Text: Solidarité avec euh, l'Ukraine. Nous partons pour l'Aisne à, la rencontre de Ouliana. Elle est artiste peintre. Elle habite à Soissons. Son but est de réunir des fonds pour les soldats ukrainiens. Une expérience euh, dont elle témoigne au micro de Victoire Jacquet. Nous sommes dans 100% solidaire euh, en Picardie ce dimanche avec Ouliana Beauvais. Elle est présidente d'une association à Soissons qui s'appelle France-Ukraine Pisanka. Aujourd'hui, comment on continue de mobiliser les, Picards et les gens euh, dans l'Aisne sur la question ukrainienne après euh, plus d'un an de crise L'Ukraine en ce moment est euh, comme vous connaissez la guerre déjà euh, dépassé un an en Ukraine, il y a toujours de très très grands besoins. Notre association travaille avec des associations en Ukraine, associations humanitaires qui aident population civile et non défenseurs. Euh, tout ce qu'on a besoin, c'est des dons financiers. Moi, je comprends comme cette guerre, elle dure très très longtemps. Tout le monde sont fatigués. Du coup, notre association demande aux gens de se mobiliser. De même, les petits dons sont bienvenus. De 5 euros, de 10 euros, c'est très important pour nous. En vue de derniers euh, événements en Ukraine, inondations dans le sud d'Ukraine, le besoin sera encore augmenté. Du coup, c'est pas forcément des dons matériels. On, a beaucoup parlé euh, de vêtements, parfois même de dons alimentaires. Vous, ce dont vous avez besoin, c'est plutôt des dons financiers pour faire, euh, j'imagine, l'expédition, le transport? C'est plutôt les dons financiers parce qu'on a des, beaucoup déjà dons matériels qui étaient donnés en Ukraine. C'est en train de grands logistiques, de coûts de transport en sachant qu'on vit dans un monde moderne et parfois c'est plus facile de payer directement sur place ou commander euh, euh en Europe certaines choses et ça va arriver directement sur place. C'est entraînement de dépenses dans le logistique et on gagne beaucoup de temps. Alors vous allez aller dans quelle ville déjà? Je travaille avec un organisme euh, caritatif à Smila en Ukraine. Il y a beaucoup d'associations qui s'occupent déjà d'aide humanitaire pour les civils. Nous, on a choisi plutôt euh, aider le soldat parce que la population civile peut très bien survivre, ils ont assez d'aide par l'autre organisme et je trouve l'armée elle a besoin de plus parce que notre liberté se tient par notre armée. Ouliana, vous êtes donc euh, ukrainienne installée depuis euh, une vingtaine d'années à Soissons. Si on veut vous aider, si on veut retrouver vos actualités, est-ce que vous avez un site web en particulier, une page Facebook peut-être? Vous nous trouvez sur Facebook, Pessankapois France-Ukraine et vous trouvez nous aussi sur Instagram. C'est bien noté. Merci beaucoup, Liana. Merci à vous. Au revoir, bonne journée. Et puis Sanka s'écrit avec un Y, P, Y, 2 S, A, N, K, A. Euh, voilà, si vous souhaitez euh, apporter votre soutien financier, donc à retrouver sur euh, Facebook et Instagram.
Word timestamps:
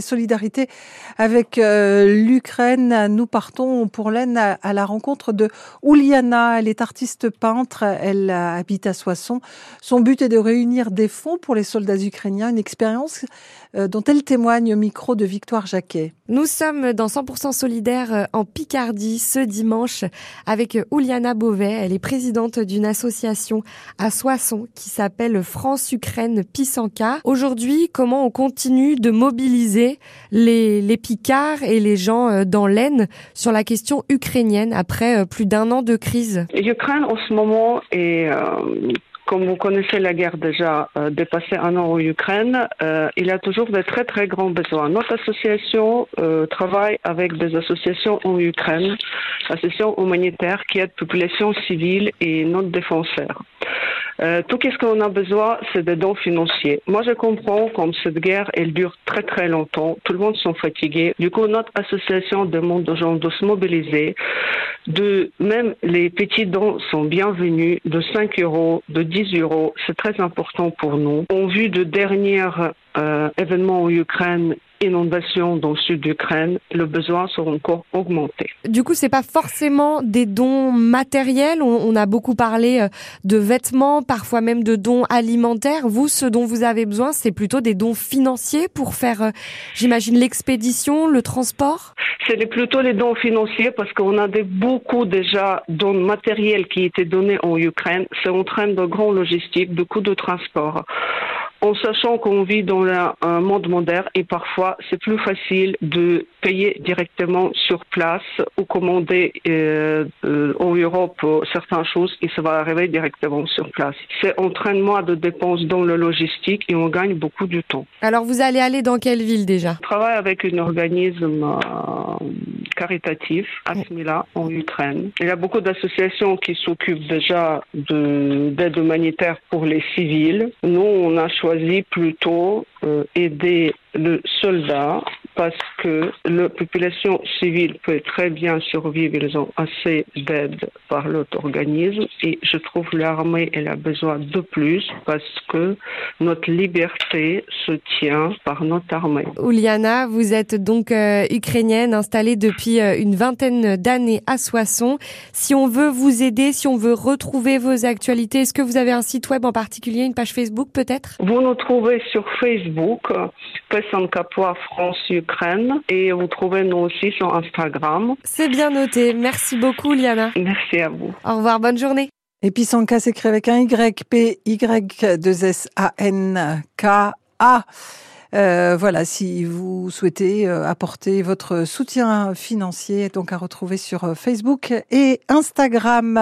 Solidarité 0.00 0.68
avec 1.18 1.58
euh, 1.58 2.06
l'Ukraine. 2.14 3.08
Nous 3.08 3.26
partons 3.26 3.88
pour 3.88 4.12
l'Aisne 4.12 4.38
à, 4.38 4.72
la 4.72 4.86
rencontre 4.86 5.32
de 5.32 5.48
Ouliana. 5.82 6.60
Elle 6.60 6.68
est 6.68 6.80
artiste 6.80 7.30
peintre. 7.30 7.82
Elle 7.82 8.30
habite 8.30 8.86
à 8.86 8.94
Soissons. 8.94 9.40
Son 9.82 10.00
but 10.00 10.22
est 10.22 10.28
de 10.28 10.38
réunir 10.38 10.92
des 10.92 11.08
fonds 11.08 11.36
pour 11.36 11.56
les 11.56 11.64
soldats 11.64 11.96
ukrainiens. 11.96 12.50
Une 12.50 12.58
expérience 12.58 13.24
euh, 13.74 13.88
dont 13.88 14.04
elle 14.04 14.22
témoigne 14.22 14.72
au 14.72 14.76
micro 14.76 15.16
de 15.16 15.24
Victoire 15.24 15.66
Jacquet. 15.66 16.14
Nous 16.28 16.46
sommes 16.46 16.92
dans 16.92 17.08
100% 17.08 17.50
solidaire 17.50 18.14
euh, 18.14 18.24
en 18.32 18.44
Picardie 18.44 19.18
ce 19.18 19.40
dimanche 19.40 20.04
avec 20.46 20.78
Ouliana 20.92 21.34
Beauvais. 21.34 21.72
Elle 21.72 21.92
est 21.92 21.98
présidente 21.98 22.60
d'une 22.60 22.86
association 22.86 23.64
à 23.98 24.12
Soissons 24.12 24.68
qui 24.76 24.90
s'appelle 24.90 25.42
France-Ukraine 25.42 26.44
Pisanka. 26.44 27.18
Aujourd'hui, 27.24 27.90
comment 27.92 28.24
on 28.24 28.30
continue 28.30 28.94
de 28.94 29.10
mobiliser 29.10 29.71
les, 30.30 30.96
Picards 30.96 31.62
et 31.62 31.80
les 31.80 31.96
gens 31.96 32.28
euh, 32.28 32.44
dans 32.44 32.66
l'Aisne 32.66 33.06
sur 33.34 33.52
la 33.52 33.64
question 33.64 34.02
ukrainienne 34.08 34.72
après 34.72 35.18
euh, 35.18 35.24
plus 35.24 35.46
d'un 35.46 35.70
an 35.70 35.82
de 35.82 35.96
crise 35.96 36.46
L'Ukraine 36.54 37.04
en 37.04 37.16
ce 37.28 37.32
moment 37.32 37.82
est 37.90 38.28
euh, 38.28 38.92
comme 39.26 39.46
vous 39.46 39.56
connaissez 39.56 39.98
la 39.98 40.12
guerre 40.12 40.36
déjà 40.36 40.88
euh, 40.96 41.08
dépassé 41.08 41.56
un 41.56 41.76
an 41.76 41.92
en 41.92 41.98
Ukraine, 41.98 42.68
il 43.16 43.26
y 43.26 43.30
a 43.30 43.38
toujours 43.38 43.70
de 43.70 43.80
très 43.82 44.04
très 44.04 44.26
grands 44.26 44.50
besoins. 44.50 44.88
Notre 44.88 45.14
association 45.14 46.06
travaille 46.50 46.98
avec 47.04 47.38
des 47.38 47.54
associations 47.56 48.18
en 48.24 48.38
Ukraine, 48.38 48.96
associations 49.48 49.94
humanitaires 49.96 50.62
qui 50.66 50.80
aident 50.80 50.92
population 50.98 51.54
civile 51.66 52.10
et 52.20 52.44
non 52.44 52.62
défenseurs. 52.62 53.42
Euh, 54.20 54.42
tout 54.46 54.58
ce 54.62 54.76
qu'on 54.78 55.00
a 55.00 55.08
besoin, 55.08 55.58
c'est 55.72 55.84
des 55.84 55.96
dons 55.96 56.14
financiers. 56.14 56.80
Moi, 56.86 57.02
je 57.02 57.12
comprends 57.12 57.68
comme 57.68 57.92
cette 58.02 58.18
guerre, 58.18 58.50
elle 58.54 58.72
dure 58.72 58.96
très 59.06 59.22
très 59.22 59.48
longtemps. 59.48 59.96
Tout 60.04 60.12
le 60.12 60.18
monde 60.18 60.36
sont 60.36 60.54
fatigués. 60.54 61.14
Du 61.18 61.30
coup, 61.30 61.46
notre 61.46 61.72
association 61.74 62.44
demande 62.44 62.88
aux 62.88 62.96
gens 62.96 63.14
de 63.14 63.30
se 63.30 63.44
mobiliser. 63.44 64.14
De 64.86 65.30
même, 65.38 65.74
les 65.82 66.10
petits 66.10 66.46
dons 66.46 66.78
sont 66.90 67.04
bienvenus. 67.04 67.78
De 67.84 68.00
5 68.12 68.38
euros, 68.40 68.82
de 68.88 69.02
10 69.02 69.38
euros, 69.38 69.74
c'est 69.86 69.96
très 69.96 70.20
important 70.20 70.70
pour 70.70 70.96
nous. 70.96 71.24
En 71.30 71.46
vue 71.46 71.68
de 71.68 71.84
derniers 71.84 72.44
euh, 72.98 73.28
événements 73.38 73.82
en 73.84 73.88
Ukraine, 73.88 74.56
inondations 74.82 75.56
dans 75.56 75.70
le 75.70 75.76
sud 75.76 76.00
d'Ukraine, 76.00 76.58
le 76.72 76.86
besoin 76.86 77.28
sera 77.28 77.50
encore 77.50 77.84
augmenté. 77.92 78.46
Du 78.68 78.82
coup, 78.82 78.94
c'est 78.94 79.08
pas 79.08 79.22
forcément 79.22 80.02
des 80.02 80.26
dons 80.26 80.72
matériels. 80.72 81.62
On, 81.62 81.94
a 81.94 82.06
beaucoup 82.06 82.34
parlé 82.34 82.80
euh, 82.80 82.88
de 83.24 83.36
vêtements, 83.36 84.02
parfois 84.02 84.40
même 84.40 84.64
de 84.64 84.76
dons 84.76 85.04
alimentaires. 85.04 85.86
Vous, 85.86 86.08
ce 86.08 86.26
dont 86.26 86.44
vous 86.44 86.62
avez 86.64 86.86
besoin, 86.86 87.12
c'est 87.12 87.32
plutôt 87.32 87.60
des 87.60 87.74
dons 87.74 87.94
financiers 87.94 88.68
pour 88.68 88.94
faire, 88.94 89.22
euh, 89.22 89.30
j'imagine, 89.74 90.18
l'expédition, 90.18 91.06
le 91.06 91.22
transport? 91.22 91.94
C'est 92.26 92.46
plutôt 92.46 92.80
les 92.80 92.94
dons 92.94 93.14
financiers 93.14 93.70
parce 93.70 93.92
qu'on 93.92 94.16
a 94.18 94.28
des, 94.28 94.42
beaucoup 94.72 95.04
déjà 95.04 95.62
dons 95.68 96.00
matériels 96.12 96.66
qui 96.66 96.84
étaient 96.84 97.04
donnés 97.04 97.38
en 97.42 97.56
Ukraine. 97.58 98.06
C'est 98.22 98.30
en 98.30 98.44
train 98.44 98.68
de 98.68 98.84
grands 98.86 99.12
logistiques, 99.12 99.74
de 99.74 99.82
coûts 99.82 100.00
de 100.00 100.14
transport 100.14 100.84
en 101.62 101.74
sachant 101.76 102.18
qu'on 102.18 102.42
vit 102.42 102.64
dans 102.64 102.84
un 103.22 103.40
monde 103.40 103.68
moderne 103.68 104.06
et 104.14 104.24
parfois 104.24 104.76
c'est 104.90 105.00
plus 105.00 105.18
facile 105.18 105.76
de 105.80 106.26
payer 106.40 106.76
directement 106.84 107.52
sur 107.54 107.84
place 107.86 108.22
ou 108.58 108.64
commander 108.64 109.32
euh, 109.48 110.04
euh 110.24 110.54
en 110.58 110.74
Europe 110.74 111.20
certaines 111.52 111.84
choses 111.84 112.12
et 112.20 112.28
ça 112.34 112.42
va 112.42 112.52
arriver 112.58 112.88
directement 112.88 113.46
sur 113.46 113.70
place. 113.70 113.94
C'est 114.20 114.38
entraînement 114.38 115.00
de 115.02 115.14
dépenses 115.14 115.64
dans 115.66 115.82
le 115.82 115.96
logistique 115.96 116.64
et 116.68 116.74
on 116.74 116.88
gagne 116.88 117.14
beaucoup 117.14 117.46
de 117.46 117.60
temps. 117.60 117.86
Alors 118.00 118.24
vous 118.24 118.40
allez 118.40 118.58
aller 118.58 118.82
dans 118.82 118.98
quelle 118.98 119.22
ville 119.22 119.46
déjà? 119.46 119.74
Je 119.80 119.86
travaille 119.86 120.16
avec 120.16 120.44
un 120.44 120.58
organisme 120.58 121.44
euh, 121.44 122.24
caritatif 122.74 123.46
à 123.66 123.74
Smila 123.74 124.26
en 124.34 124.48
Ukraine. 124.50 125.10
Il 125.20 125.26
y 125.26 125.30
a 125.30 125.36
beaucoup 125.36 125.60
d'associations 125.60 126.36
qui 126.36 126.54
s'occupent 126.54 127.06
déjà 127.08 127.62
d'aide 127.74 128.76
humanitaire 128.76 129.36
pour 129.50 129.64
les 129.64 129.82
civils. 129.94 130.50
Nous, 130.62 130.80
on 130.80 131.16
a 131.16 131.28
choisi 131.28 131.82
plutôt 131.82 132.66
euh, 132.84 133.04
aider 133.14 133.74
le 133.94 134.20
soldat 134.40 135.02
parce 135.34 135.56
que 135.78 136.12
la 136.24 136.48
population 136.48 137.20
civile 137.38 137.76
peut 137.82 138.00
très 138.00 138.30
bien 138.30 138.60
survivre, 138.60 139.16
ils 139.16 139.38
ont 139.38 139.50
assez 139.56 140.04
d'aide 140.16 140.68
par 140.88 141.08
l'autre 141.08 141.38
organisme 141.44 142.06
et 142.22 142.38
je 142.42 142.56
trouve 142.58 142.86
l'armée 142.92 143.50
elle 143.52 143.68
a 143.68 143.76
besoin 143.76 144.18
de 144.18 144.40
plus 144.40 144.86
parce 145.06 145.40
que 145.48 145.76
notre 146.20 146.50
liberté 146.50 147.44
se 147.66 147.72
tient 147.98 148.32
par 148.44 148.64
notre 148.64 148.92
armée. 148.94 149.26
Ouliana, 149.38 150.06
vous 150.06 150.34
êtes 150.34 150.54
donc 150.54 150.92
euh, 150.92 151.24
ukrainienne 151.30 151.94
installée 151.94 152.36
depuis 152.36 152.80
euh, 152.80 152.96
une 152.98 153.14
vingtaine 153.14 153.76
d'années 153.76 154.20
à 154.26 154.38
Soissons. 154.38 154.98
Si 155.32 155.54
on 155.54 155.68
veut 155.68 155.88
vous 155.88 156.22
aider, 156.22 156.52
si 156.52 156.66
on 156.66 156.76
veut 156.76 156.94
retrouver 156.94 157.58
vos 157.58 157.84
actualités, 157.84 158.40
est-ce 158.40 158.54
que 158.54 158.62
vous 158.62 158.76
avez 158.76 158.92
un 158.92 159.02
site 159.02 159.30
web 159.30 159.44
en 159.44 159.52
particulier, 159.52 160.02
une 160.04 160.14
page 160.14 160.32
Facebook 160.32 160.68
peut-être? 160.72 161.16
Vous 161.20 161.40
nous 161.40 161.54
trouvez 161.54 162.02
sur 162.10 162.24
Facebook, 162.40 163.02
Pessankapois 163.68 164.54
France-Ukraine 164.72 165.80
et 165.88 166.12
vous 166.12 166.26
trouvez 166.26 166.64
nous 166.64 166.78
aussi 166.78 167.12
sur 167.12 167.34
Instagram. 167.34 168.14
C'est 168.24 168.48
bien 168.48 168.70
noté. 168.70 169.14
Merci 169.14 169.56
beaucoup, 169.56 169.92
Liana. 169.92 170.30
Merci 170.36 170.80
à 170.80 170.88
vous. 170.88 171.14
Au 171.24 171.36
revoir, 171.36 171.60
bonne 171.60 171.78
journée. 171.78 172.08
Et 172.44 172.50
puis 172.50 172.64
Sanka 172.64 172.98
s'écrit 172.98 173.28
avec 173.28 173.46
un 173.46 173.58
Y, 173.58 174.02
P, 174.08 174.40
Y, 174.44 175.16
2 175.16 175.44
S, 175.44 175.68
A, 175.76 175.92
N, 175.96 176.62
K, 176.76 176.86
A. 177.42 177.64
Euh, 178.34 178.76
voilà, 178.78 179.04
si 179.04 179.44
vous 179.44 179.90
souhaitez 179.90 180.48
euh, 180.48 180.64
apporter 180.64 181.22
votre 181.22 181.64
soutien 181.64 182.34
financier, 182.34 183.08
donc 183.10 183.32
à 183.32 183.36
retrouver 183.36 183.76
sur 183.76 184.04
euh, 184.04 184.14
Facebook 184.14 184.72
et 184.90 185.20
Instagram. 185.28 186.16